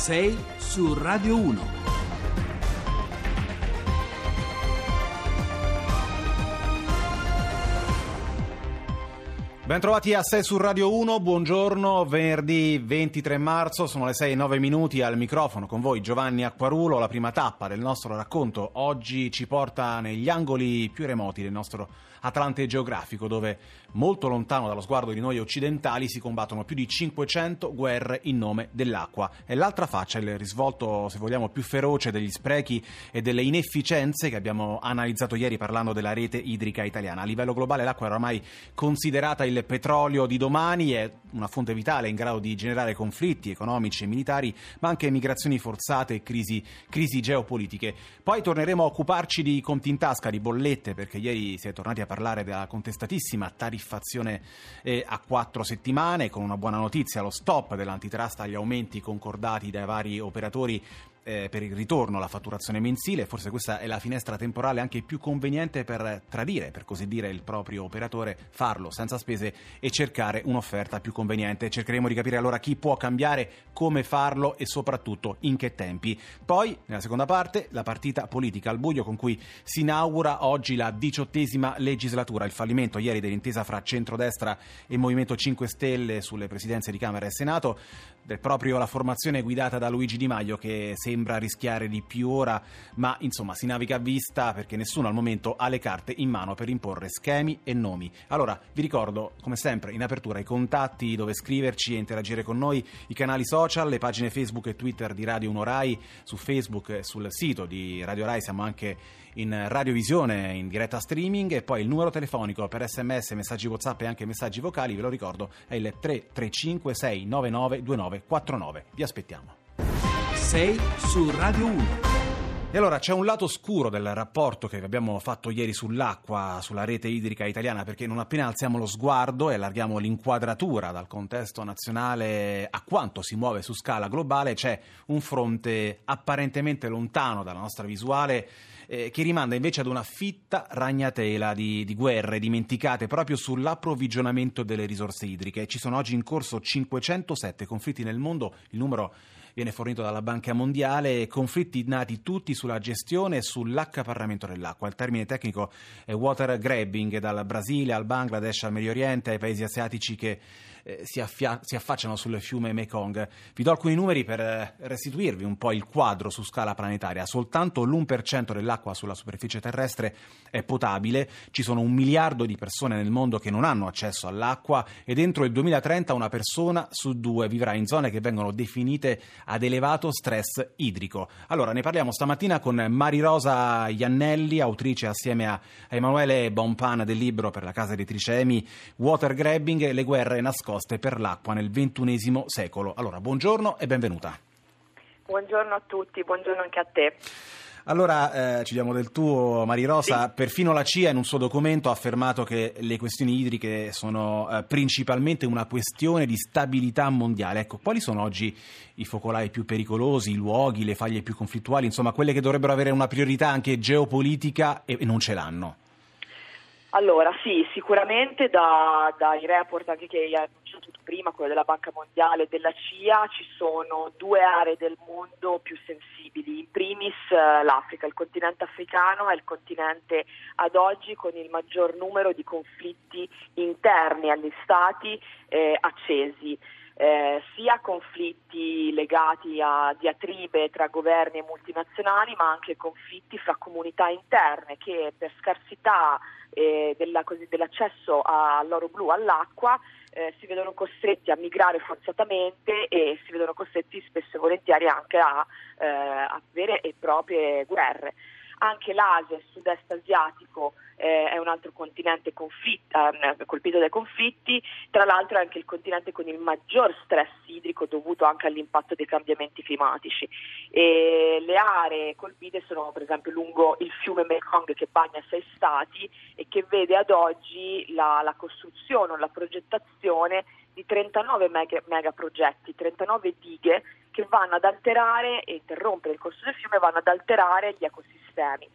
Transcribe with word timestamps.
6 0.00 0.34
su 0.58 0.94
Radio 0.94 1.36
1. 1.36 1.79
Bentrovati 9.70 10.14
a 10.14 10.22
6 10.24 10.42
su 10.42 10.56
Radio 10.56 10.92
1, 10.92 11.20
buongiorno, 11.20 12.04
venerdì 12.04 12.82
23 12.84 13.38
marzo, 13.38 13.86
sono 13.86 14.04
le 14.04 14.14
6 14.14 14.32
e 14.32 14.34
9 14.34 14.58
minuti 14.58 15.00
al 15.00 15.16
microfono 15.16 15.68
con 15.68 15.80
voi 15.80 16.00
Giovanni 16.00 16.44
Acquarulo, 16.44 16.98
la 16.98 17.06
prima 17.06 17.30
tappa 17.30 17.68
del 17.68 17.78
nostro 17.78 18.16
racconto 18.16 18.70
oggi 18.72 19.30
ci 19.30 19.46
porta 19.46 20.00
negli 20.00 20.28
angoli 20.28 20.90
più 20.90 21.06
remoti 21.06 21.42
del 21.42 21.52
nostro 21.52 21.88
Atlante 22.20 22.66
geografico 22.66 23.28
dove 23.28 23.58
molto 23.92 24.28
lontano 24.28 24.68
dallo 24.68 24.80
sguardo 24.80 25.12
di 25.12 25.20
noi 25.20 25.38
occidentali 25.38 26.08
si 26.08 26.20
combattono 26.20 26.64
più 26.64 26.76
di 26.76 26.86
500 26.86 27.74
guerre 27.74 28.20
in 28.24 28.38
nome 28.38 28.68
dell'acqua. 28.72 29.30
E 29.46 29.54
l'altra 29.54 29.86
faccia, 29.86 30.18
il 30.18 30.38
risvolto, 30.38 31.08
se 31.08 31.18
vogliamo, 31.18 31.48
più 31.48 31.62
feroce 31.62 32.10
degli 32.10 32.30
sprechi 32.30 32.84
e 33.10 33.22
delle 33.22 33.42
inefficienze 33.42 34.28
che 34.28 34.36
abbiamo 34.36 34.78
analizzato 34.80 35.34
ieri 35.34 35.56
parlando 35.56 35.92
della 35.92 36.12
rete 36.12 36.36
idrica 36.36 36.84
italiana. 36.84 37.22
A 37.22 37.24
livello 37.24 37.54
globale 37.54 37.84
l'acqua 37.84 38.08
è 38.08 38.10
ormai 38.10 38.42
considerata 38.74 39.44
il 39.44 39.59
petrolio 39.62 40.26
di 40.26 40.36
domani, 40.36 40.90
è 40.92 41.10
una 41.32 41.46
fonte 41.46 41.74
vitale 41.74 42.08
in 42.08 42.16
grado 42.16 42.38
di 42.38 42.54
generare 42.54 42.94
conflitti 42.94 43.50
economici 43.50 44.04
e 44.04 44.06
militari, 44.06 44.54
ma 44.80 44.88
anche 44.88 45.10
migrazioni 45.10 45.58
forzate 45.58 46.14
e 46.14 46.22
crisi, 46.22 46.62
crisi 46.88 47.20
geopolitiche. 47.20 47.94
Poi 48.22 48.42
torneremo 48.42 48.82
a 48.82 48.86
occuparci 48.86 49.42
di 49.42 49.60
conti 49.60 49.88
in 49.88 49.98
tasca, 49.98 50.30
di 50.30 50.40
bollette, 50.40 50.94
perché 50.94 51.18
ieri 51.18 51.58
si 51.58 51.68
è 51.68 51.72
tornati 51.72 52.00
a 52.00 52.06
parlare 52.06 52.44
della 52.44 52.66
contestatissima 52.66 53.50
tariffazione 53.56 54.42
eh, 54.82 55.04
a 55.06 55.18
quattro 55.18 55.62
settimane, 55.62 56.30
con 56.30 56.42
una 56.42 56.56
buona 56.56 56.78
notizia, 56.78 57.22
lo 57.22 57.30
stop 57.30 57.74
dell'antitrust 57.74 58.40
agli 58.40 58.54
aumenti 58.54 59.00
concordati 59.00 59.70
dai 59.70 59.84
vari 59.84 60.20
operatori 60.20 60.82
eh, 61.30 61.48
per 61.48 61.62
il 61.62 61.74
ritorno 61.74 62.16
alla 62.16 62.26
fatturazione 62.26 62.80
mensile, 62.80 63.26
forse 63.26 63.50
questa 63.50 63.78
è 63.78 63.86
la 63.86 64.00
finestra 64.00 64.36
temporale 64.36 64.80
anche 64.80 65.02
più 65.02 65.18
conveniente 65.18 65.84
per 65.84 66.22
tradire, 66.28 66.72
per 66.72 66.84
così 66.84 67.06
dire, 67.06 67.28
il 67.28 67.42
proprio 67.42 67.84
operatore, 67.84 68.36
farlo 68.50 68.90
senza 68.90 69.16
spese 69.16 69.54
e 69.78 69.90
cercare 69.90 70.42
un'offerta 70.44 71.00
più 71.00 71.12
conveniente. 71.12 71.70
Cercheremo 71.70 72.08
di 72.08 72.14
capire 72.14 72.36
allora 72.36 72.58
chi 72.58 72.74
può 72.74 72.96
cambiare, 72.96 73.50
come 73.72 74.02
farlo 74.02 74.56
e 74.56 74.66
soprattutto 74.66 75.36
in 75.40 75.56
che 75.56 75.74
tempi. 75.74 76.18
Poi, 76.44 76.76
nella 76.86 77.00
seconda 77.00 77.26
parte, 77.26 77.68
la 77.70 77.82
partita 77.82 78.26
politica 78.26 78.70
al 78.70 78.78
buio 78.78 79.04
con 79.04 79.16
cui 79.16 79.40
si 79.62 79.80
inaugura 79.80 80.44
oggi 80.44 80.74
la 80.74 80.90
diciottesima 80.90 81.74
legislatura, 81.78 82.44
il 82.44 82.50
fallimento 82.50 82.98
ieri 82.98 83.20
dell'intesa 83.20 83.62
fra 83.62 83.82
centrodestra 83.82 84.58
e 84.86 84.96
Movimento 84.96 85.36
5 85.36 85.68
Stelle 85.68 86.20
sulle 86.20 86.48
presidenze 86.48 86.90
di 86.90 86.98
Camera 86.98 87.26
e 87.26 87.30
Senato, 87.30 87.78
è 88.32 88.38
proprio 88.38 88.78
la 88.78 88.86
formazione 88.86 89.42
guidata 89.42 89.78
da 89.78 89.88
Luigi 89.88 90.16
Di 90.16 90.26
Maio 90.26 90.56
che 90.56 90.92
sembra 90.94 91.36
rischiare 91.36 91.88
di 91.88 92.02
più 92.02 92.30
ora, 92.30 92.62
ma 92.94 93.16
insomma 93.20 93.54
si 93.54 93.66
naviga 93.66 93.96
a 93.96 93.98
vista 93.98 94.52
perché 94.52 94.76
nessuno 94.76 95.08
al 95.08 95.14
momento 95.14 95.56
ha 95.56 95.68
le 95.68 95.78
carte 95.78 96.14
in 96.16 96.30
mano 96.30 96.54
per 96.54 96.68
imporre 96.68 97.08
schemi 97.08 97.60
e 97.64 97.74
nomi. 97.74 98.10
Allora 98.28 98.60
vi 98.72 98.82
ricordo 98.82 99.32
come 99.40 99.56
sempre 99.56 99.92
in 99.92 100.02
apertura 100.02 100.38
i 100.38 100.44
contatti 100.44 101.16
dove 101.16 101.34
scriverci 101.34 101.94
e 101.94 101.98
interagire 101.98 102.42
con 102.42 102.58
noi, 102.58 102.84
i 103.08 103.14
canali 103.14 103.44
social, 103.44 103.88
le 103.88 103.98
pagine 103.98 104.30
Facebook 104.30 104.66
e 104.66 104.76
Twitter 104.76 105.12
di 105.14 105.24
Radio 105.24 105.50
1 105.50 105.62
Rai, 105.62 105.98
su 106.22 106.36
Facebook 106.36 106.90
e 106.90 107.02
sul 107.02 107.26
sito 107.30 107.66
di 107.66 108.04
Radio 108.04 108.26
Rai 108.26 108.40
siamo 108.40 108.62
anche 108.62 108.96
in 109.34 109.68
radiovisione 109.68 110.54
in 110.54 110.68
diretta 110.68 110.98
streaming 110.98 111.52
e 111.52 111.62
poi 111.62 111.82
il 111.82 111.88
numero 111.88 112.10
telefonico 112.10 112.66
per 112.68 112.88
sms, 112.88 113.32
messaggi 113.32 113.68
whatsapp 113.68 114.00
e 114.02 114.06
anche 114.06 114.24
messaggi 114.24 114.60
vocali, 114.60 114.94
ve 114.94 115.02
lo 115.02 115.08
ricordo, 115.08 115.50
è 115.66 115.74
il 115.74 115.94
335 116.00 116.94
699 116.94 118.19
2949. 118.26 118.84
Vi 118.94 119.02
aspettiamo. 119.02 119.54
6 120.34 120.80
su 120.98 121.30
Radio 121.30 121.66
1. 121.66 122.39
E 122.72 122.78
allora 122.78 123.00
c'è 123.00 123.12
un 123.12 123.24
lato 123.24 123.48
scuro 123.48 123.90
del 123.90 124.14
rapporto 124.14 124.68
che 124.68 124.80
abbiamo 124.80 125.18
fatto 125.18 125.50
ieri 125.50 125.72
sull'acqua, 125.72 126.60
sulla 126.62 126.84
rete 126.84 127.08
idrica 127.08 127.44
italiana, 127.44 127.82
perché 127.82 128.06
non 128.06 128.20
appena 128.20 128.46
alziamo 128.46 128.78
lo 128.78 128.86
sguardo 128.86 129.50
e 129.50 129.54
allarghiamo 129.54 129.98
l'inquadratura 129.98 130.92
dal 130.92 131.08
contesto 131.08 131.64
nazionale 131.64 132.68
a 132.70 132.80
quanto 132.82 133.22
si 133.22 133.34
muove 133.34 133.62
su 133.62 133.74
scala 133.74 134.06
globale, 134.06 134.54
c'è 134.54 134.80
un 135.06 135.20
fronte 135.20 136.02
apparentemente 136.04 136.86
lontano 136.86 137.42
dalla 137.42 137.58
nostra 137.58 137.88
visuale 137.88 138.48
eh, 138.86 139.10
che 139.10 139.24
rimanda 139.24 139.56
invece 139.56 139.80
ad 139.80 139.88
una 139.88 140.04
fitta 140.04 140.68
ragnatela 140.70 141.54
di, 141.54 141.84
di, 141.84 141.94
guerre 141.96 142.38
dimenticate 142.38 143.08
proprio 143.08 143.34
sull'approvvigionamento 143.34 144.62
delle 144.62 144.86
risorse 144.86 145.26
idriche. 145.26 145.66
Ci 145.66 145.80
sono 145.80 145.96
oggi 145.96 146.14
in 146.14 146.22
corso 146.22 146.60
507 146.60 147.66
conflitti 147.66 148.04
nel 148.04 148.18
mondo, 148.18 148.54
il 148.70 148.78
numero 148.78 149.12
viene 149.54 149.72
fornito 149.72 150.02
dalla 150.02 150.22
Banca 150.22 150.52
Mondiale, 150.52 151.26
conflitti 151.26 151.84
nati 151.86 152.22
tutti 152.22 152.54
sulla 152.54 152.78
gestione 152.78 153.38
e 153.38 153.42
sull'accaparramento 153.42 154.46
dell'acqua. 154.46 154.88
Il 154.88 154.94
termine 154.94 155.26
tecnico 155.26 155.70
è 156.04 156.12
water 156.12 156.58
grabbing, 156.58 157.18
dal 157.18 157.44
Brasile 157.44 157.92
al 157.92 158.04
Bangladesh 158.04 158.64
al 158.64 158.72
Medio 158.72 158.90
Oriente 158.90 159.30
ai 159.30 159.38
paesi 159.38 159.62
asiatici 159.62 160.16
che 160.16 160.38
eh, 160.82 161.00
si, 161.04 161.20
affia- 161.20 161.60
si, 161.62 161.76
affacciano 161.76 162.16
sul 162.16 162.40
fiume 162.40 162.72
Mekong. 162.72 163.28
Vi 163.54 163.62
do 163.62 163.70
alcuni 163.70 163.94
numeri 163.94 164.24
per 164.24 164.40
eh, 164.40 164.74
restituirvi 164.78 165.44
un 165.44 165.56
po' 165.56 165.72
il 165.72 165.84
quadro 165.84 166.30
su 166.30 166.42
scala 166.42 166.74
planetaria. 166.74 167.26
Soltanto 167.26 167.84
l'1% 167.84 168.52
dell'acqua 168.52 168.94
sulla 168.94 169.14
superficie 169.14 169.60
terrestre 169.60 170.14
è 170.50 170.62
potabile, 170.62 171.28
ci 171.50 171.62
sono 171.62 171.80
un 171.80 171.92
miliardo 171.92 172.46
di 172.46 172.56
persone 172.56 172.96
nel 172.96 173.10
mondo 173.10 173.38
che 173.38 173.50
non 173.50 173.64
hanno 173.64 173.86
accesso 173.86 174.26
all'acqua 174.26 174.84
e 175.04 175.14
dentro 175.14 175.44
il 175.44 175.52
2030 175.52 176.14
una 176.14 176.28
persona 176.28 176.88
su 176.90 177.18
due 177.18 177.48
vivrà 177.48 177.74
in 177.74 177.86
zone 177.86 178.10
che 178.10 178.20
vengono 178.20 178.52
definite 178.52 179.20
ad 179.44 179.62
elevato 179.62 180.10
stress 180.12 180.72
idrico. 180.76 181.28
Allora 181.48 181.72
ne 181.72 181.82
parliamo 181.82 182.12
stamattina 182.12 182.58
con 182.58 182.74
Marirosa 182.88 183.88
Iannelli, 183.88 184.60
autrice 184.60 185.06
assieme 185.06 185.46
a 185.46 185.60
Emanuele 185.88 186.50
Bonpan 186.50 187.04
del 187.04 187.18
libro 187.18 187.50
per 187.50 187.62
la 187.62 187.72
casa 187.72 187.92
editrice 187.92 188.40
EMI 188.40 188.66
Water 188.96 189.34
Grabbing 189.34 189.90
le 189.90 190.04
guerre 190.04 190.40
nascoste 190.40 190.69
nascoste 190.70 190.98
per 190.98 191.18
l'acqua 191.18 191.54
nel 191.54 191.70
XXI 191.70 192.44
secolo. 192.46 192.94
Allora, 192.94 193.20
buongiorno 193.20 193.78
e 193.78 193.86
benvenuta. 193.86 194.38
Buongiorno 195.26 195.74
a 195.74 195.82
tutti, 195.86 196.22
buongiorno 196.22 196.62
anche 196.62 196.78
a 196.78 196.86
te. 196.90 197.14
Allora, 197.84 198.58
eh, 198.60 198.64
ci 198.64 198.74
diamo 198.74 198.92
del 198.92 199.10
tuo, 199.10 199.64
Marirosa. 199.64 200.26
Sì. 200.26 200.32
Perfino 200.34 200.72
la 200.72 200.84
CIA 200.84 201.10
in 201.10 201.16
un 201.16 201.24
suo 201.24 201.38
documento 201.38 201.88
ha 201.88 201.92
affermato 201.92 202.44
che 202.44 202.74
le 202.78 202.98
questioni 202.98 203.40
idriche 203.40 203.90
sono 203.92 204.48
eh, 204.50 204.62
principalmente 204.64 205.46
una 205.46 205.64
questione 205.64 206.26
di 206.26 206.36
stabilità 206.36 207.08
mondiale. 207.08 207.60
Ecco, 207.60 207.80
quali 207.82 208.00
sono 208.00 208.22
oggi 208.22 208.56
i 208.96 209.04
focolai 209.04 209.50
più 209.50 209.64
pericolosi, 209.64 210.30
i 210.32 210.34
luoghi, 210.34 210.84
le 210.84 210.94
faglie 210.94 211.22
più 211.22 211.34
conflittuali, 211.34 211.86
insomma, 211.86 212.12
quelle 212.12 212.32
che 212.32 212.40
dovrebbero 212.40 212.72
avere 212.72 212.90
una 212.90 213.08
priorità 213.08 213.48
anche 213.48 213.78
geopolitica 213.78 214.82
e, 214.84 214.98
e 215.00 215.04
non 215.04 215.18
ce 215.18 215.34
l'hanno? 215.34 215.76
Allora 216.90 217.32
sì, 217.42 217.64
sicuramente 217.72 218.48
da, 218.48 219.14
dai 219.16 219.46
report 219.46 219.88
anche 219.88 220.08
che 220.08 220.18
hai 220.18 220.34
annunciato 220.34 220.90
prima, 221.10 221.32
quello 221.32 221.48
della 221.48 221.64
Banca 221.64 221.90
Mondiale 221.92 222.44
e 222.44 222.48
della 222.48 222.72
CIA, 222.72 223.26
ci 223.30 223.44
sono 223.56 224.12
due 224.16 224.40
aree 224.40 224.76
del 224.76 224.96
mondo 225.06 225.58
più 225.58 225.76
sensibili. 225.84 226.60
In 226.60 226.70
primis 226.70 227.14
eh, 227.30 227.64
l'Africa, 227.64 228.06
il 228.06 228.14
continente 228.14 228.62
africano 228.62 229.28
è 229.28 229.34
il 229.34 229.42
continente 229.42 230.24
ad 230.56 230.76
oggi 230.76 231.16
con 231.16 231.32
il 231.34 231.50
maggior 231.50 231.96
numero 231.96 232.32
di 232.32 232.44
conflitti 232.44 233.28
interni 233.54 234.30
agli 234.30 234.52
stati 234.62 235.20
eh, 235.48 235.76
accesi 235.80 236.56
eh, 237.00 237.42
sia 237.54 237.80
conflitti 237.80 238.92
legati 238.92 239.58
a 239.58 239.96
diatribe 239.98 240.68
tra 240.68 240.88
governi 240.88 241.38
e 241.38 241.44
multinazionali, 241.48 242.34
ma 242.36 242.50
anche 242.50 242.76
conflitti 242.76 243.38
fra 243.38 243.56
comunità 243.56 244.08
interne 244.08 244.76
che 244.76 245.10
per 245.16 245.32
scarsità 245.38 246.20
eh, 246.50 246.94
della, 246.98 247.24
così, 247.24 247.46
dell'accesso 247.48 248.20
all'oro 248.20 248.88
blu, 248.88 249.08
all'acqua, 249.08 249.80
eh, 250.10 250.34
si 250.40 250.46
vedono 250.46 250.74
costretti 250.74 251.30
a 251.30 251.36
migrare 251.36 251.78
forzatamente 251.78 252.86
e 252.88 253.18
si 253.24 253.32
vedono 253.32 253.54
costretti 253.54 254.04
spesso 254.06 254.36
e 254.36 254.38
volentieri 254.38 254.86
anche 254.86 255.16
a, 255.16 255.46
eh, 255.78 255.86
a 255.86 256.38
vere 256.52 256.80
e 256.82 256.94
proprie 256.98 257.64
guerre. 257.64 258.12
Anche 258.62 258.92
l'Asia 258.92 259.36
il 259.36 259.44
sud-est 259.52 259.90
asiatico 259.90 260.74
eh, 260.96 261.30
è 261.30 261.38
un 261.38 261.48
altro 261.48 261.72
continente 261.72 262.34
confitt- 262.34 262.94
eh, 262.94 263.46
colpito 263.46 263.78
dai 263.78 263.88
conflitti, 263.88 264.62
tra 264.90 265.04
l'altro 265.04 265.38
è 265.38 265.40
anche 265.40 265.56
il 265.56 265.64
continente 265.64 266.12
con 266.12 266.28
il 266.28 266.38
maggior 266.38 266.94
stress 267.04 267.30
idrico 267.46 267.86
dovuto 267.86 268.26
anche 268.26 268.46
all'impatto 268.46 268.94
dei 268.94 269.06
cambiamenti 269.06 269.62
climatici. 269.62 270.28
E 270.70 271.42
le 271.44 271.56
aree 271.56 272.16
colpite 272.16 272.62
sono 272.66 272.92
per 272.92 273.02
esempio 273.02 273.32
lungo 273.32 273.76
il 273.80 273.90
fiume 274.02 274.26
Mekong 274.28 274.74
che 274.74 274.88
bagna 274.90 275.22
sei 275.30 275.42
stati 275.54 276.08
e 276.34 276.46
che 276.48 276.66
vede 276.68 276.96
ad 276.96 277.10
oggi 277.10 277.86
la, 277.94 278.20
la 278.22 278.34
costruzione 278.34 279.12
o 279.12 279.16
la 279.16 279.28
progettazione 279.28 280.44
di 280.74 280.84
39 280.84 281.48
mega, 281.48 281.82
megaprogetti, 281.86 282.74
39 282.74 283.34
dighe 283.40 283.82
che 284.10 284.26
vanno 284.28 284.56
ad 284.56 284.64
alterare 284.64 285.42
e 285.44 285.54
interrompere 285.54 286.14
il 286.14 286.20
corso 286.20 286.44
del 286.44 286.54
fiume, 286.54 286.78
vanno 286.78 286.98
ad 286.98 287.06
alterare 287.06 287.74
gli 287.78 287.84
ecosistemi. 287.84 288.68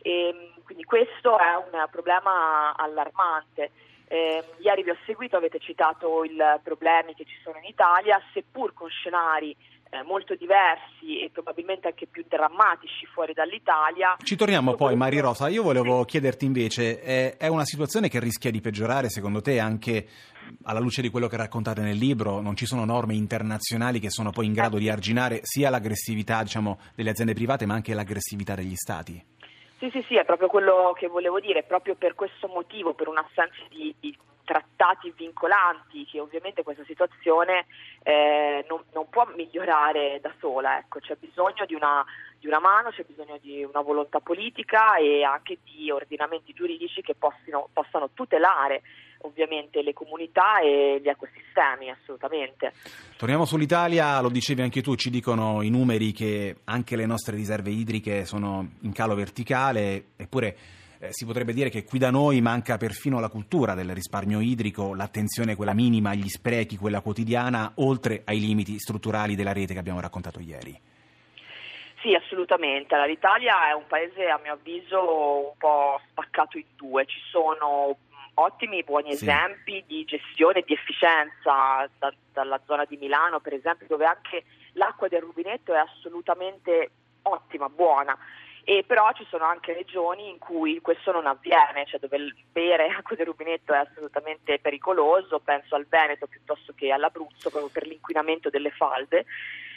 E, 0.00 0.52
quindi 0.64 0.84
questo 0.84 1.38
è 1.38 1.54
un 1.56 1.86
problema 1.90 2.74
allarmante. 2.76 3.70
Eh, 4.10 4.42
ieri 4.60 4.82
vi 4.82 4.90
ho 4.90 4.96
seguito, 5.04 5.36
avete 5.36 5.58
citato 5.58 6.24
i 6.24 6.38
problemi 6.62 7.14
che 7.14 7.24
ci 7.24 7.36
sono 7.42 7.58
in 7.58 7.64
Italia, 7.64 8.20
seppur 8.32 8.72
con 8.72 8.88
scenari 8.88 9.54
eh, 9.90 10.02
molto 10.02 10.34
diversi 10.34 11.20
e 11.20 11.30
probabilmente 11.30 11.88
anche 11.88 12.06
più 12.06 12.24
drammatici 12.28 13.06
fuori 13.06 13.32
dall'Italia. 13.32 14.16
Ci 14.22 14.36
torniamo 14.36 14.74
poi, 14.74 14.96
Mari 14.96 15.18
Rosa. 15.20 15.48
Io 15.48 15.62
volevo 15.62 16.04
chiederti 16.04 16.44
invece, 16.44 17.02
eh, 17.02 17.36
è 17.36 17.48
una 17.48 17.64
situazione 17.64 18.08
che 18.08 18.20
rischia 18.20 18.50
di 18.50 18.60
peggiorare 18.60 19.08
secondo 19.08 19.40
te 19.40 19.58
anche 19.58 20.06
alla 20.64 20.80
luce 20.80 21.02
di 21.02 21.10
quello 21.10 21.26
che 21.26 21.36
raccontate 21.36 21.80
nel 21.80 21.96
libro? 21.96 22.40
Non 22.40 22.56
ci 22.56 22.66
sono 22.66 22.84
norme 22.84 23.14
internazionali 23.14 24.00
che 24.00 24.10
sono 24.10 24.30
poi 24.30 24.46
in 24.46 24.52
grado 24.52 24.78
di 24.78 24.88
arginare 24.88 25.40
sia 25.42 25.70
l'aggressività 25.70 26.42
diciamo, 26.42 26.78
delle 26.94 27.10
aziende 27.10 27.34
private 27.34 27.66
ma 27.66 27.74
anche 27.74 27.94
l'aggressività 27.94 28.54
degli 28.54 28.74
Stati? 28.74 29.24
Sì, 29.78 29.90
sì, 29.90 30.04
sì, 30.08 30.16
è 30.16 30.24
proprio 30.24 30.48
quello 30.48 30.92
che 30.98 31.06
volevo 31.06 31.38
dire, 31.38 31.62
proprio 31.62 31.94
per 31.94 32.14
questo 32.14 32.48
motivo, 32.48 32.94
per 32.94 33.06
un'assenza 33.06 33.62
di, 33.68 33.94
di 34.00 34.16
trattati 34.48 35.12
vincolanti 35.14 36.06
che 36.06 36.18
ovviamente 36.18 36.62
questa 36.62 36.82
situazione 36.84 37.66
eh, 38.02 38.64
non, 38.66 38.82
non, 38.94 39.08
può 39.10 39.28
migliorare 39.36 40.18
da 40.22 40.32
sola, 40.40 40.78
ecco, 40.78 41.00
c'è 41.00 41.16
bisogno 41.16 41.66
di 41.66 41.74
una, 41.74 42.02
di 42.40 42.46
una, 42.46 42.58
mano, 42.58 42.90
c'è 42.90 43.04
bisogno 43.04 43.38
di 43.42 43.62
una 43.62 43.82
volontà 43.82 44.20
politica 44.20 44.96
e 44.96 45.22
anche 45.22 45.58
di 45.62 45.90
ordinamenti 45.90 46.54
giuridici 46.54 47.02
che 47.02 47.14
possano, 47.14 47.68
possano 47.72 48.08
tutelare 48.14 48.82
ovviamente 49.22 49.82
le 49.82 49.92
comunità 49.92 50.60
e 50.60 51.00
gli 51.02 51.08
ecosistemi, 51.08 51.90
assolutamente. 51.90 52.72
Torniamo 53.16 53.44
sull'Italia, 53.44 54.20
lo 54.20 54.28
dicevi 54.28 54.62
anche 54.62 54.82
tu, 54.82 54.94
ci 54.94 55.10
dicono 55.10 55.62
i 55.62 55.70
numeri 55.70 56.12
che 56.12 56.56
anche 56.64 56.96
le 56.96 57.06
nostre 57.06 57.36
riserve 57.36 57.70
idriche 57.70 58.24
sono 58.24 58.68
in 58.82 58.92
calo 58.92 59.14
verticale, 59.14 60.08
eppure 60.16 60.56
eh, 61.00 61.08
si 61.12 61.24
potrebbe 61.24 61.52
dire 61.52 61.70
che 61.70 61.84
qui 61.84 61.98
da 61.98 62.10
noi 62.10 62.40
manca 62.40 62.76
perfino 62.76 63.20
la 63.20 63.28
cultura 63.28 63.74
del 63.74 63.94
risparmio 63.94 64.40
idrico, 64.40 64.94
l'attenzione 64.94 65.54
quella 65.54 65.74
minima 65.74 66.10
agli 66.10 66.28
sprechi, 66.28 66.76
quella 66.76 67.00
quotidiana, 67.00 67.72
oltre 67.76 68.22
ai 68.24 68.40
limiti 68.40 68.78
strutturali 68.78 69.36
della 69.36 69.52
rete 69.52 69.74
che 69.74 69.78
abbiamo 69.78 70.00
raccontato 70.00 70.40
ieri. 70.40 70.78
Sì, 72.02 72.14
assolutamente. 72.14 72.96
L'Italia 73.06 73.70
è 73.70 73.74
un 73.74 73.86
paese, 73.86 74.26
a 74.26 74.38
mio 74.42 74.52
avviso, 74.54 75.50
un 75.50 75.56
po' 75.58 76.00
spaccato 76.10 76.56
in 76.56 76.64
due. 76.76 77.04
Ci 77.06 77.18
sono 77.30 77.96
ottimi, 78.40 78.84
buoni 78.84 79.14
sì. 79.14 79.24
esempi 79.24 79.84
di 79.86 80.04
gestione 80.04 80.60
e 80.60 80.64
di 80.66 80.74
efficienza 80.74 81.88
da, 81.98 82.12
dalla 82.32 82.60
zona 82.66 82.84
di 82.84 82.96
Milano, 82.96 83.40
per 83.40 83.54
esempio, 83.54 83.86
dove 83.88 84.04
anche 84.04 84.44
l'acqua 84.72 85.08
del 85.08 85.22
rubinetto 85.22 85.74
è 85.74 85.78
assolutamente 85.78 86.90
ottima, 87.22 87.68
buona 87.68 88.16
e 88.68 88.84
però 88.86 89.10
ci 89.14 89.26
sono 89.30 89.46
anche 89.46 89.72
regioni 89.72 90.28
in 90.28 90.36
cui 90.36 90.82
questo 90.82 91.10
non 91.10 91.26
avviene, 91.26 91.86
cioè 91.86 91.98
dove 91.98 92.34
bere 92.52 92.88
acqua 92.94 93.16
del 93.16 93.24
rubinetto 93.24 93.72
è 93.72 93.78
assolutamente 93.78 94.58
pericoloso, 94.58 95.40
penso 95.40 95.74
al 95.74 95.86
Veneto 95.88 96.26
piuttosto 96.26 96.74
che 96.76 96.92
all'Abruzzo 96.92 97.48
proprio 97.48 97.70
per 97.72 97.86
l'inquinamento 97.86 98.50
delle 98.50 98.70
falde 98.70 99.24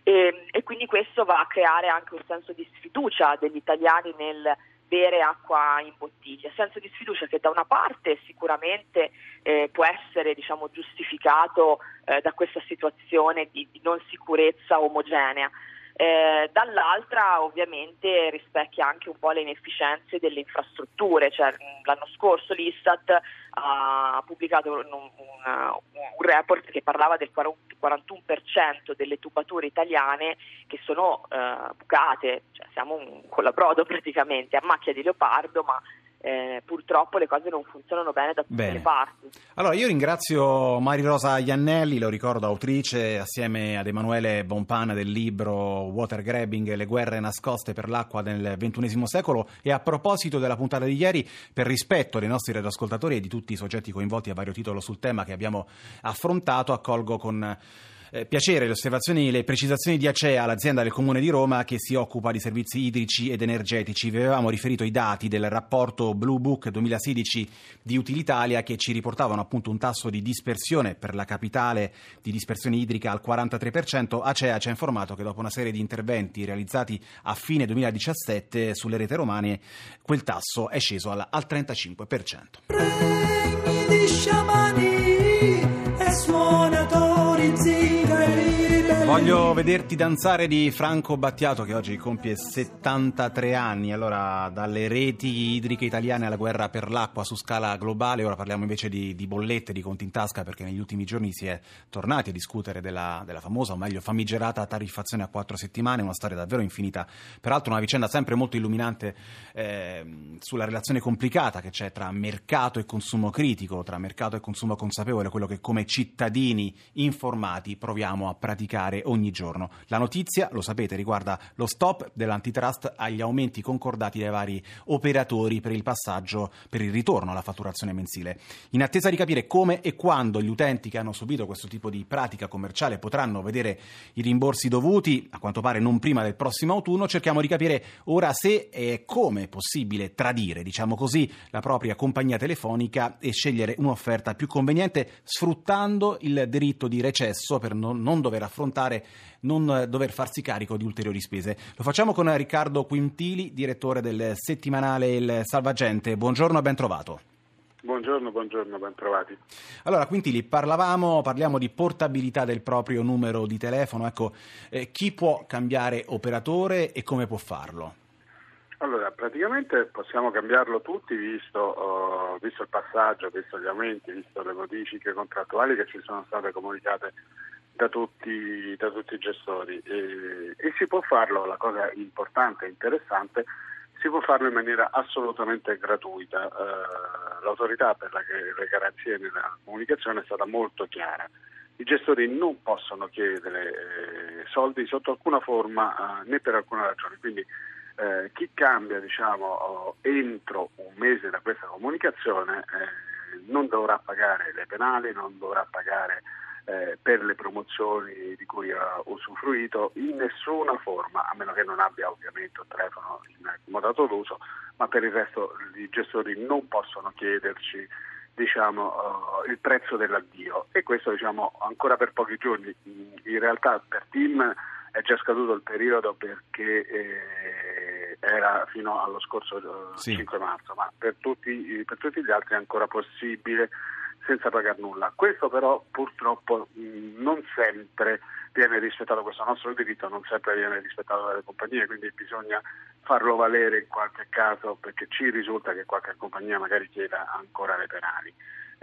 e, 0.04 0.46
e 0.52 0.64
quindi 0.64 0.88
questo 0.88 1.24
va 1.24 1.40
a 1.40 1.48
creare 1.48 1.88
anche 1.88 2.16
un 2.16 2.24
senso 2.28 2.52
di 2.52 2.70
sfiducia 2.76 3.38
degli 3.40 3.56
italiani 3.56 4.14
nel 4.18 4.58
bere 4.92 5.22
acqua 5.22 5.80
in 5.80 5.94
bottiglia, 5.98 6.52
senso 6.54 6.80
di 6.80 6.92
sfiducia 6.94 7.26
che 7.26 7.40
da 7.40 7.50
una 7.50 7.64
parte 7.64 8.20
sicuramente 8.26 9.12
eh, 9.42 9.70
può 9.72 9.86
essere 9.86 10.34
diciamo, 10.34 10.70
giustificato 10.70 11.80
eh, 12.04 12.20
da 12.20 12.34
questa 12.34 12.62
situazione 12.68 13.48
di, 13.54 13.66
di 13.72 13.80
non 13.82 14.02
sicurezza 14.10 14.82
omogenea, 14.82 15.50
eh, 15.94 16.50
dall'altra 16.52 17.42
ovviamente 17.42 18.30
rispecchia 18.30 18.88
anche 18.88 19.10
un 19.10 19.20
po' 19.20 19.32
le 19.32 19.42
inefficienze 19.42 20.20
delle 20.20 20.40
infrastrutture, 20.40 21.32
cioè, 21.32 21.54
l'anno 21.84 22.08
scorso 22.16 22.54
l'Istat 22.54 23.20
ha 23.54 24.24
pubblicato 24.26 24.72
un, 24.72 24.86
un, 24.92 25.12
un 25.16 26.26
report 26.26 26.72
che 26.72 26.82
parlava 26.82 27.18
del 27.18 27.32
41% 27.34 28.96
delle 28.96 29.20
tubature 29.20 29.66
italiane 29.66 30.38
che 30.68 30.80
sono 30.84 31.26
eh, 31.30 31.74
bucate, 31.76 32.44
cioè, 32.52 32.68
siamo 32.72 32.96
un, 32.96 33.28
con 33.28 33.44
la 33.44 33.52
brodo 33.52 33.84
praticamente, 33.84 34.56
a 34.56 34.62
macchia 34.64 34.94
di 34.94 35.04
leopardo 35.04 35.64
ma 35.64 35.82
eh, 36.22 36.62
purtroppo 36.64 37.18
le 37.18 37.28
cose 37.28 37.50
non 37.50 37.64
funzionano 37.64 38.12
bene 38.12 38.34
da 38.34 38.42
tutte 38.44 38.54
bene. 38.54 38.74
le 38.74 38.80
parti. 38.80 39.30
Allora 39.56 39.74
io 39.74 39.88
ringrazio 39.88 40.80
Mari 40.80 41.02
Rosa 41.02 41.40
Iannelli, 41.40 41.98
lo 41.98 42.10
ricordo 42.10 42.46
autrice 42.46 43.18
assieme 43.18 43.78
ad 43.78 43.88
Emanuele 43.88 44.46
Bonpana 44.46 44.94
del 44.94 45.10
libro 45.10 45.54
Water 45.54 46.22
Grabbing, 46.22 46.74
le 46.76 46.86
guerre 46.86 47.20
nascoste 47.20 47.74
per 47.74 47.90
l'acqua 47.90 48.22
nel 48.22 48.56
XXI 48.58 49.02
secolo 49.06 49.50
e 49.64 49.72
a 49.72 49.80
proposito 49.80 50.38
della 50.38 50.56
puntata 50.56 50.86
di 50.86 50.96
ieri, 50.96 51.28
per 51.54 51.66
rispetto 51.66 52.20
dei 52.20 52.28
nostri 52.28 52.54
radioascoltatori 52.54 53.16
e 53.16 53.20
di 53.20 53.28
tutti 53.28 53.54
i 53.54 53.58
soggetti 53.58 53.92
coinvolti 53.92 54.30
a 54.30 54.34
vario 54.34 54.54
titolo 54.54 54.80
sul 54.80 55.00
tema 55.00 55.26
che 55.26 55.34
abbiamo 55.34 55.68
affrontato, 56.02 56.72
accolgo 56.72 57.18
con 57.18 57.58
eh, 58.12 58.26
piacere 58.26 58.66
le 58.66 58.72
osservazioni 58.72 59.30
e 59.30 59.32
le 59.32 59.44
precisazioni 59.44 59.98
di 59.98 60.06
Acea, 60.06 60.46
l'azienda 60.46 60.84
del 60.84 60.92
Comune 60.92 61.22
di 61.22 61.30
Roma 61.30 61.64
che 61.64 61.78
si 61.80 61.96
occupa 61.96 62.32
di 62.32 62.40
servizi 62.40 62.80
idrici 62.80 63.30
ed 63.30 63.42
energetici. 63.42 64.10
Vi 64.10 64.18
avevamo 64.18 64.50
riferito 64.50 64.84
i 64.84 64.92
dati 64.92 65.30
del 65.30 65.50
rapporto 65.50 66.14
Blue 66.14 66.40
Book 66.40 66.70
2016 66.70 67.50
di 67.82 67.98
Utilitalia 67.98 68.64
che 68.64 68.76
ci 68.76 68.92
riportavano 68.92 69.42
appunto 69.42 69.70
un 69.70 69.78
tasso 69.78 70.10
di 70.10 70.22
dispersione 70.22 70.96
per 70.96 71.16
la 71.16 71.24
capitale 71.24 71.94
di 72.22 72.32
dispersione 72.32 72.76
idrica 72.76 73.12
al 73.12 73.22
43%. 73.26 74.20
Acea 74.22 74.60
ci 74.60 74.68
ha 74.68 74.72
informato 74.72 75.16
che 75.16 75.24
dopo 75.24 75.40
una 75.40 75.50
serie 75.50 75.72
di 75.72 75.80
interventi 75.80 76.44
realizzati 76.44 77.02
a 77.24 77.34
fine 77.34 77.66
2017 77.66 78.76
sulle 78.76 78.98
rete 78.98 79.16
romane 79.16 79.60
quel 80.02 80.24
tasso 80.24 80.70
è 80.70 80.80
sceso 80.80 81.12
al, 81.12 81.26
al 81.30 81.46
35%. 81.48 82.06
Regni 82.68 83.86
di 83.88 84.08
sciamani 84.08 85.11
Voglio 89.12 89.54
vederti 89.54 89.98
danzare 89.98 90.48
di 90.48 90.72
Franco 90.72 91.18
Battiato 91.18 91.66
che 91.66 91.74
oggi 91.74 91.98
compie 91.98 92.38
73 92.38 93.54
anni, 93.56 93.92
allora 93.92 94.50
dalle 94.54 94.88
reti 94.88 95.54
idriche 95.54 95.84
italiane 95.84 96.28
alla 96.28 96.38
guerra 96.38 96.70
per 96.70 96.90
l'acqua 96.90 97.26
su 97.26 97.36
scala 97.36 97.76
globale, 97.76 98.24
ora 98.24 98.38
parliamo 98.38 98.62
invece 98.62 98.88
di, 98.88 99.14
di 99.14 99.28
bollette, 99.28 99.74
di 99.74 99.82
conti 99.82 100.06
in 100.06 100.12
tasca 100.12 100.46
perché 100.46 100.64
negli 100.64 100.80
ultimi 100.80 101.04
giorni 101.04 101.34
si 101.34 101.46
è 101.46 101.60
tornati 101.90 102.30
a 102.30 102.32
discutere 102.32 102.80
della, 102.80 103.22
della, 103.26 103.42
famosa, 103.42 103.74
o 103.74 103.76
meglio 103.76 104.00
famigerata 104.00 104.66
tariffazione 104.66 105.24
a 105.24 105.28
quattro 105.28 105.58
settimane, 105.58 106.02
una 106.02 106.14
storia 106.14 106.38
davvero 106.38 106.62
infinita, 106.62 107.06
peraltro 107.42 107.72
una 107.72 107.82
vicenda 107.82 108.08
sempre 108.08 108.36
molto 108.36 108.56
illuminante 108.56 109.14
eh, 109.54 110.38
sulla 110.40 110.64
relazione 110.64 111.02
complicata 111.02 111.60
che 111.60 111.70
c'è 111.70 111.92
tra 111.92 112.10
mercato 112.14 112.80
e 112.80 112.86
consumo 112.86 113.30
critico, 113.30 113.84
tra 113.84 113.98
mercato 113.98 114.38
e 114.38 114.40
consumo 114.40 114.78
consapevole, 114.78 115.28
quello 115.28 115.48
che 115.48 115.60
come 115.60 115.86
cittadini 115.86 116.74
informati 116.94 117.76
proviamo 117.76 118.30
a 118.30 118.36
praticare 118.36 119.00
ogni 119.06 119.32
giorno. 119.32 119.70
La 119.88 119.98
notizia, 119.98 120.50
lo 120.52 120.62
sapete, 120.62 120.96
riguarda 120.96 121.40
lo 121.56 121.66
stop 121.66 122.12
dell'antitrust 122.14 122.94
agli 122.96 123.22
aumenti 123.22 123.62
concordati 123.62 124.20
dai 124.20 124.30
vari 124.30 124.64
operatori 124.86 125.62
per 125.62 125.72
il 125.72 125.84
passaggio, 125.84 126.52
per 126.70 126.82
il 126.82 126.92
ritorno 126.92 127.32
alla 127.32 127.42
fatturazione 127.42 127.94
mensile. 127.94 128.40
In 128.72 128.82
attesa 128.82 129.10
di 129.10 129.16
capire 129.16 129.48
come 129.48 129.82
e 129.82 129.96
quando 129.96 130.42
gli 130.42 130.48
utenti 130.48 130.90
che 130.90 130.98
hanno 130.98 131.14
subito 131.14 131.46
questo 131.46 131.68
tipo 131.68 131.90
di 131.90 132.06
pratica 132.06 132.48
commerciale 132.48 132.98
potranno 132.98 133.42
vedere 133.42 133.80
i 134.14 134.22
rimborsi 134.22 134.68
dovuti, 134.68 135.28
a 135.32 135.40
quanto 135.40 135.62
pare 135.62 135.80
non 135.80 136.00
prima 136.00 136.24
del 136.24 136.36
prossimo 136.36 136.74
autunno, 136.74 137.08
cerchiamo 137.08 137.42
di 137.42 137.48
capire 137.48 137.84
ora 138.06 138.34
se 138.34 138.70
e 138.72 139.04
come 139.06 139.44
è 139.44 139.48
possibile 139.48 140.14
tradire, 140.14 140.64
diciamo 140.64 140.96
così, 140.96 141.32
la 141.50 141.60
propria 141.60 141.96
compagnia 141.96 142.38
telefonica 142.38 143.18
e 143.20 143.32
scegliere 143.32 143.76
un'offerta 143.78 144.36
più 144.36 144.48
conveniente 144.48 145.20
sfruttando 145.24 146.18
il 146.22 146.46
diritto 146.50 146.88
di 146.88 147.02
recesso 147.02 147.60
per 147.60 147.74
non, 147.74 148.22
dover 148.22 148.44
affrontare 148.44 148.91
fare, 148.92 149.04
non 149.42 149.86
dover 149.88 150.12
farsi 150.12 150.42
carico 150.42 150.76
di 150.76 150.84
ulteriori 150.84 151.22
spese. 151.22 151.56
Lo 151.78 151.84
facciamo 151.84 152.14
con 152.14 152.36
Riccardo 152.36 152.84
Quintili, 152.84 153.54
direttore 153.54 154.02
del 154.02 154.34
settimanale 154.36 155.16
Il 155.16 155.42
Salvagente. 155.44 156.18
Buongiorno 156.18 156.60
e 156.60 156.62
ben 156.62 156.76
trovato. 156.76 157.20
Buongiorno, 157.84 158.30
buongiorno, 158.30 158.78
ben 158.78 158.94
trovati. 158.94 159.36
Allora, 159.86 160.06
Quintili, 160.06 160.44
parlavamo, 160.44 161.22
parliamo 161.22 161.58
di 161.58 161.70
portabilità 161.70 162.46
del 162.46 162.62
proprio 162.62 163.02
numero 163.02 163.48
di 163.48 163.58
telefono. 163.58 164.06
Ecco, 164.06 164.34
eh, 164.70 164.92
chi 164.92 165.12
può 165.12 165.46
cambiare 165.48 166.04
operatore 166.08 166.92
e 166.92 167.02
come 167.02 167.26
può 167.26 167.38
farlo? 167.38 167.96
Allora, 168.78 169.12
praticamente 169.12 169.86
possiamo 169.86 170.32
cambiarlo 170.32 170.82
tutti 170.82 171.16
visto, 171.16 171.60
uh, 171.60 172.40
visto 172.44 172.64
il 172.64 172.68
passaggio, 172.68 173.30
visto 173.30 173.60
gli 173.60 173.68
aumenti, 173.68 174.12
visto 174.12 174.44
le 174.44 174.54
modifiche 174.54 175.14
contrattuali 175.14 175.76
che 175.76 175.86
ci 175.86 176.00
sono 176.04 176.24
state 176.28 176.52
comunicate 176.52 177.14
da 177.82 177.90
tutti, 177.90 178.76
da 178.78 178.92
tutti 178.92 179.16
i 179.16 179.18
gestori 179.18 179.82
e, 179.84 180.54
e, 180.56 180.74
si 180.78 180.86
può 180.86 181.02
farlo, 181.02 181.46
la 181.46 181.58
cosa 181.58 181.92
importante 181.96 182.66
e 182.66 182.70
interessante, 182.70 183.44
si 184.00 184.08
può 184.08 184.22
farlo 184.22 184.48
in 184.48 184.54
maniera 184.54 184.90
assolutamente 184.92 185.76
gratuita. 185.80 186.46
Eh, 186.46 187.44
l'autorità 187.44 187.96
per 187.96 188.14
la, 188.14 188.20
le 188.20 188.68
garanzie 188.68 189.18
nella 189.18 189.58
comunicazione 189.64 190.20
è 190.22 190.24
stata 190.26 190.46
molto 190.46 190.86
chiara. 190.86 191.28
I 191.78 191.84
gestori 191.84 192.28
non 192.28 192.62
possono 192.62 193.08
chiedere 193.08 193.70
eh, 193.70 194.46
soldi 194.52 194.86
sotto 194.86 195.10
alcuna 195.10 195.40
forma 195.40 196.22
eh, 196.22 196.30
né 196.30 196.40
per 196.40 196.54
alcuna 196.54 196.86
ragione, 196.86 197.18
quindi 197.20 197.42
eh, 197.42 198.30
chi 198.34 198.48
cambia 198.54 199.00
diciamo, 199.00 199.96
entro 200.02 200.70
un 200.76 200.94
mese 200.98 201.32
da 201.32 201.40
questa 201.40 201.66
comunicazione 201.66 202.60
eh, 202.60 203.40
non 203.48 203.66
dovrà 203.66 203.98
pagare 203.98 204.54
le 204.54 204.68
penali, 204.68 205.12
non 205.14 205.40
dovrà 205.40 205.66
pagare 205.68 206.22
eh, 206.66 206.98
per 207.02 207.24
le 207.24 207.36
promozioni 207.36 208.36
di 208.36 208.46
cui 208.46 208.72
ha 208.72 209.02
usufruito 209.06 209.92
in 209.96 210.16
nessuna 210.18 210.78
forma, 210.78 211.28
a 211.28 211.36
meno 211.36 211.54
che 211.54 211.64
non 211.64 211.80
abbia 211.80 212.10
ovviamente 212.10 212.60
un 212.60 212.68
telefono 212.68 213.22
in 213.28 213.50
modato 213.66 214.06
d'uso, 214.06 214.38
ma 214.78 214.88
per 214.88 215.04
il 215.04 215.12
resto 215.12 215.56
i 215.76 215.90
gestori 215.90 216.40
non 216.44 216.68
possono 216.68 217.12
chiederci 217.16 217.88
diciamo, 218.34 219.44
uh, 219.46 219.50
il 219.50 219.60
prezzo 219.60 219.98
dell'addio 219.98 220.68
e 220.72 220.84
questo 220.84 221.12
diciamo, 221.12 221.54
ancora 221.62 221.98
per 221.98 222.14
pochi 222.14 222.38
giorni. 222.38 222.74
In 222.84 223.40
realtà 223.40 223.82
per 223.88 224.06
Team 224.10 224.54
è 224.92 225.02
già 225.02 225.18
scaduto 225.18 225.54
il 225.54 225.62
periodo 225.62 226.14
perché 226.14 226.86
eh, 226.88 228.18
era 228.20 228.66
fino 228.70 229.04
allo 229.04 229.20
scorso 229.20 229.56
uh, 229.58 229.98
sì. 229.98 230.16
5 230.16 230.38
marzo, 230.38 230.74
ma 230.76 230.92
per 230.98 231.16
tutti, 231.20 231.84
per 231.86 231.98
tutti 231.98 232.24
gli 232.24 232.32
altri 232.32 232.56
è 232.56 232.58
ancora 232.58 232.88
possibile 232.88 233.70
senza 234.26 234.50
pagare 234.50 234.80
nulla. 234.80 235.12
Questo 235.16 235.50
però 235.50 235.84
purtroppo 235.92 236.68
non 236.74 237.44
sempre 237.56 238.22
viene 238.54 238.80
rispettato, 238.80 239.22
questo 239.24 239.44
nostro 239.44 239.74
diritto 239.74 240.10
non 240.10 240.22
sempre 240.28 240.56
viene 240.56 240.80
rispettato 240.80 241.26
dalle 241.26 241.44
compagnie, 241.44 241.86
quindi 241.86 242.12
bisogna 242.14 242.62
farlo 243.02 243.36
valere 243.36 243.80
in 243.80 243.88
qualche 243.88 244.28
caso 244.30 244.76
perché 244.80 245.08
ci 245.10 245.30
risulta 245.30 245.74
che 245.74 245.86
qualche 245.86 246.16
compagnia 246.18 246.60
magari 246.60 246.90
chieda 246.90 247.32
ancora 247.34 247.78
le 247.78 247.88
penali. 247.88 248.34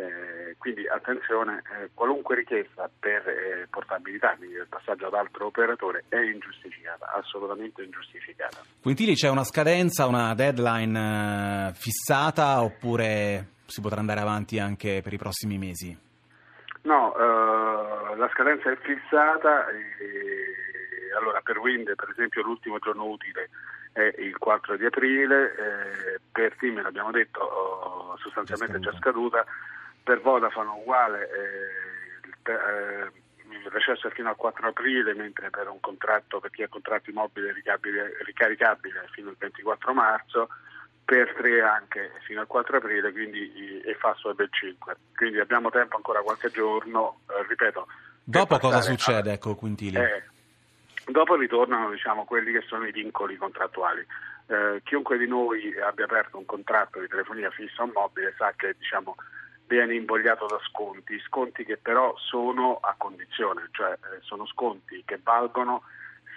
Eh, 0.00 0.54
quindi 0.59 0.87
attenzione, 0.87 1.61
eh, 1.75 1.90
qualunque 1.92 2.37
richiesta 2.37 2.88
per 3.00 3.28
eh, 3.28 3.66
portabilità, 3.68 4.37
quindi 4.37 4.54
il 4.54 4.66
passaggio 4.68 5.09
ad 5.09 5.14
altro 5.14 5.47
operatore, 5.47 6.04
è 6.09 6.18
ingiustificata, 6.18 7.12
assolutamente 7.14 7.83
ingiustificata. 7.83 8.62
Quintili 8.80 9.14
c'è 9.14 9.28
una 9.28 9.42
scadenza, 9.42 10.07
una 10.07 10.35
deadline 10.35 11.71
eh, 11.71 11.75
fissata 11.75 12.62
oppure 12.62 13.57
si 13.69 13.83
potrà 13.83 14.01
andare 14.01 14.21
avanti 14.21 14.59
anche 14.59 15.01
per 15.03 15.13
i 15.13 15.19
prossimi 15.19 15.59
mesi? 15.59 15.97
No, 16.83 17.13
uh, 17.13 18.17
la 18.17 18.29
scadenza 18.33 18.71
è 18.71 18.77
fissata. 18.77 19.69
E, 19.69 19.85
allora, 21.19 21.41
per 21.43 21.59
Wind, 21.59 21.95
per 21.95 22.09
esempio, 22.11 22.43
l'ultimo 22.43 22.79
giorno 22.79 23.05
utile 23.05 23.51
è 23.93 24.15
il 24.19 24.39
4 24.39 24.77
di 24.77 24.87
aprile, 24.87 25.55
eh, 25.55 26.21
per 26.31 26.57
Team, 26.57 26.81
l'abbiamo 26.81 27.11
detto, 27.11 27.41
oh, 27.41 28.17
sostanzialmente 28.19 28.79
già 28.79 28.93
scaduta, 28.97 29.45
per 30.03 30.21
Vodafone 30.21 30.71
uguale, 30.71 31.29
eh, 31.29 32.29
il, 32.29 32.53
eh, 32.53 33.13
il 33.51 33.71
recesso 33.71 34.07
è 34.07 34.11
fino 34.13 34.29
al 34.29 34.37
4 34.37 34.69
aprile, 34.69 35.15
mentre 35.15 35.51
per 35.51 35.69
un 35.69 35.81
contratto, 35.81 36.41
per 36.41 36.51
chi 36.51 36.63
ha 36.63 36.69
contratti 36.69 37.11
mobili 37.13 37.51
ricaricabile, 37.51 39.03
è 39.05 39.09
fino 39.11 39.31
al 39.31 39.37
24 39.37 39.93
marzo 39.93 40.49
per 41.09 41.33
tre 41.33 41.62
anche 41.62 42.11
fino 42.27 42.43
al 42.43 42.47
4 42.47 42.77
aprile 42.77 43.11
quindi, 43.12 43.81
e 43.81 43.95
FASO 43.95 44.33
è 44.33 44.35
del 44.35 44.50
5. 44.50 44.95
Quindi 45.17 45.41
abbiamo 45.41 45.71
tempo 45.71 45.97
ancora 45.97 46.21
qualche 46.21 46.50
giorno, 46.50 47.21
eh, 47.31 47.47
ripeto. 47.49 47.87
Dopo 48.23 48.59
cosa 48.59 48.83
succede, 48.83 49.31
a... 49.31 49.33
ecco 49.33 49.55
Quintili? 49.55 49.97
Eh, 49.97 50.23
dopo 51.07 51.35
ritornano 51.37 51.91
diciamo, 51.91 52.27
quelli 52.27 52.53
che 52.53 52.61
sono 52.67 52.87
i 52.87 52.93
vincoli 52.93 53.37
contrattuali. 53.37 54.07
Eh, 54.49 54.83
chiunque 54.85 55.17
di 55.17 55.27
noi 55.27 55.75
abbia 55.81 56.05
aperto 56.05 56.37
un 56.37 56.45
contratto 56.45 57.00
di 57.00 57.09
telefonia 57.09 57.50
fissa 57.53 57.85
o 57.85 57.91
mobile 57.91 58.35
sa 58.37 58.53
che 58.55 58.75
diciamo, 58.79 59.17
viene 59.67 59.95
invogliato 59.95 60.45
da 60.45 60.61
sconti, 60.69 61.19
sconti 61.21 61.65
che 61.65 61.79
però 61.79 62.15
sono 62.19 62.81
a 62.83 62.95
condizione, 62.99 63.67
cioè 63.71 63.93
eh, 63.93 64.19
sono 64.21 64.45
sconti 64.45 65.03
che 65.07 65.19
valgono 65.23 65.85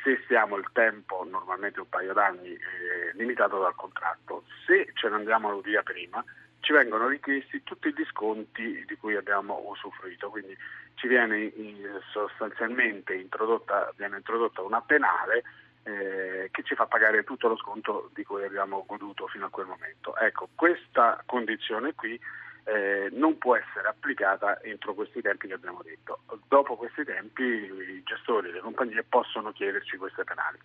se 0.04 0.20
stiamo 0.24 0.58
il 0.58 0.68
tempo, 0.74 1.26
normalmente 1.30 1.80
un 1.80 1.90
paio 1.90 2.14
d'anni, 2.14 2.54
eh, 2.54 3.12
limitato 3.14 3.60
dal 3.60 3.76
contratto. 3.76 4.44
Se 4.66 4.92
ce 4.94 5.10
ne 5.10 5.16
andiamo 5.16 5.60
via 5.62 5.84
prima, 5.84 6.24
ci 6.62 6.74
vengono 6.74 7.08
richiesti 7.08 7.64
tutti 7.64 7.90
gli 7.90 8.06
sconti 8.06 8.86
di 8.86 8.96
cui 8.98 9.16
abbiamo 9.16 9.64
usufruito, 9.68 10.30
quindi 10.30 10.56
ci 10.96 11.08
viene 11.08 11.52
sostanzialmente 12.12 13.14
introdotta, 13.14 13.92
viene 13.96 14.18
introdotta 14.18 14.62
una 14.62 14.82
penale 14.82 15.44
eh, 15.84 16.50
che 16.52 16.64
ci 16.64 16.76
fa 16.76 16.86
pagare 16.86 17.24
tutto 17.24 17.48
lo 17.48 17.58
sconto 17.58 18.12
di 18.14 18.24
cui 18.24 18.44
abbiamo 18.44 18.86
goduto 18.88 19.28
fino 19.28 19.48
a 19.48 19.50
quel 19.50 19.66
momento. 19.66 20.16
Ecco, 20.18 20.50
questa 20.56 21.24
condizione 21.26 21.96
qui 21.96 22.20
eh, 22.64 23.10
non 23.12 23.38
può 23.38 23.56
essere 23.56 23.88
applicata 23.88 24.62
entro 24.62 24.94
questi 24.94 25.22
tempi 25.22 25.48
che 25.48 25.54
abbiamo 25.54 25.82
detto. 25.84 26.20
Dopo 26.48 26.76
questi 26.76 27.04
tempi 27.04 27.44
i 27.44 28.04
gestori 28.04 28.48
delle 28.48 28.62
compagnie 28.62 29.04
possono 29.04 29.52
chiederci 29.52 29.98
queste 29.98 30.24
penali. 30.24 30.60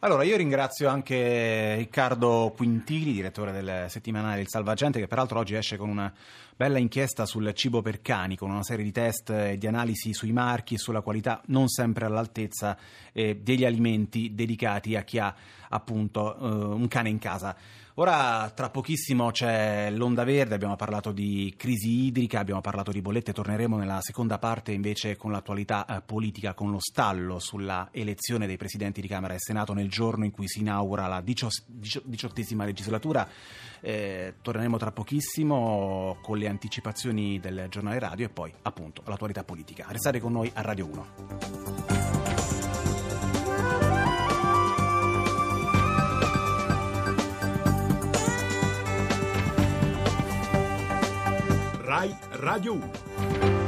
Allora, 0.00 0.22
io 0.22 0.36
ringrazio 0.36 0.88
anche 0.88 1.76
Riccardo 1.76 2.52
Quintili, 2.54 3.12
direttore 3.12 3.52
del 3.52 3.86
settimanale 3.88 4.40
Il 4.40 4.48
Salvagente, 4.48 5.00
che 5.00 5.06
peraltro 5.06 5.38
oggi 5.38 5.54
esce 5.54 5.76
con 5.76 5.88
una 5.88 6.12
bella 6.56 6.78
inchiesta 6.78 7.26
sul 7.26 7.52
cibo 7.54 7.82
per 7.82 8.00
cani, 8.00 8.36
con 8.36 8.50
una 8.50 8.62
serie 8.62 8.84
di 8.84 8.92
test 8.92 9.30
e 9.30 9.58
di 9.58 9.66
analisi 9.66 10.12
sui 10.12 10.30
marchi 10.30 10.74
e 10.74 10.78
sulla 10.78 11.00
qualità 11.00 11.40
non 11.46 11.68
sempre 11.68 12.04
all'altezza 12.04 12.76
eh, 13.12 13.36
degli 13.36 13.64
alimenti 13.64 14.34
dedicati 14.34 14.94
a 14.94 15.02
chi 15.02 15.18
ha 15.18 15.34
appunto 15.70 16.36
eh, 16.36 16.74
un 16.74 16.86
cane 16.86 17.08
in 17.08 17.18
casa. 17.18 17.56
Ora 17.96 18.50
tra 18.52 18.70
pochissimo 18.70 19.30
c'è 19.30 19.88
l'onda 19.88 20.24
verde, 20.24 20.56
abbiamo 20.56 20.74
parlato 20.74 21.12
di 21.12 21.54
crisi 21.56 22.06
idrica, 22.06 22.40
abbiamo 22.40 22.60
parlato 22.60 22.90
di 22.90 23.00
bollette, 23.00 23.32
torneremo 23.32 23.76
nella 23.76 24.00
seconda 24.00 24.38
parte 24.40 24.72
invece 24.72 25.16
con 25.16 25.30
l'attualità 25.30 25.86
eh, 25.86 26.02
politica, 26.04 26.54
con 26.54 26.72
lo 26.72 26.80
stallo 26.80 27.38
sulla 27.38 27.90
elezione 27.92 28.48
dei 28.48 28.56
presidenti 28.56 29.00
di 29.00 29.06
Camera 29.06 29.34
e 29.34 29.38
Senato 29.38 29.74
nel 29.74 29.88
giorno 29.88 30.24
in 30.24 30.32
cui 30.32 30.48
si 30.48 30.58
inaugura 30.58 31.06
la 31.06 31.22
diciottesima 31.22 32.64
legislatura. 32.64 33.28
Eh, 33.80 34.34
torneremo 34.42 34.76
tra 34.76 34.90
pochissimo 34.90 36.16
con 36.20 36.38
le 36.38 36.48
anticipazioni 36.48 37.38
del 37.38 37.66
giornale 37.68 38.00
radio 38.00 38.26
e 38.26 38.28
poi 38.28 38.52
appunto 38.62 39.02
l'attualità 39.06 39.44
politica. 39.44 39.86
Restate 39.88 40.18
con 40.18 40.32
noi 40.32 40.50
a 40.52 40.62
Radio 40.62 40.86
1. 40.86 42.23
Radio 52.40 52.74
1. 52.74 53.63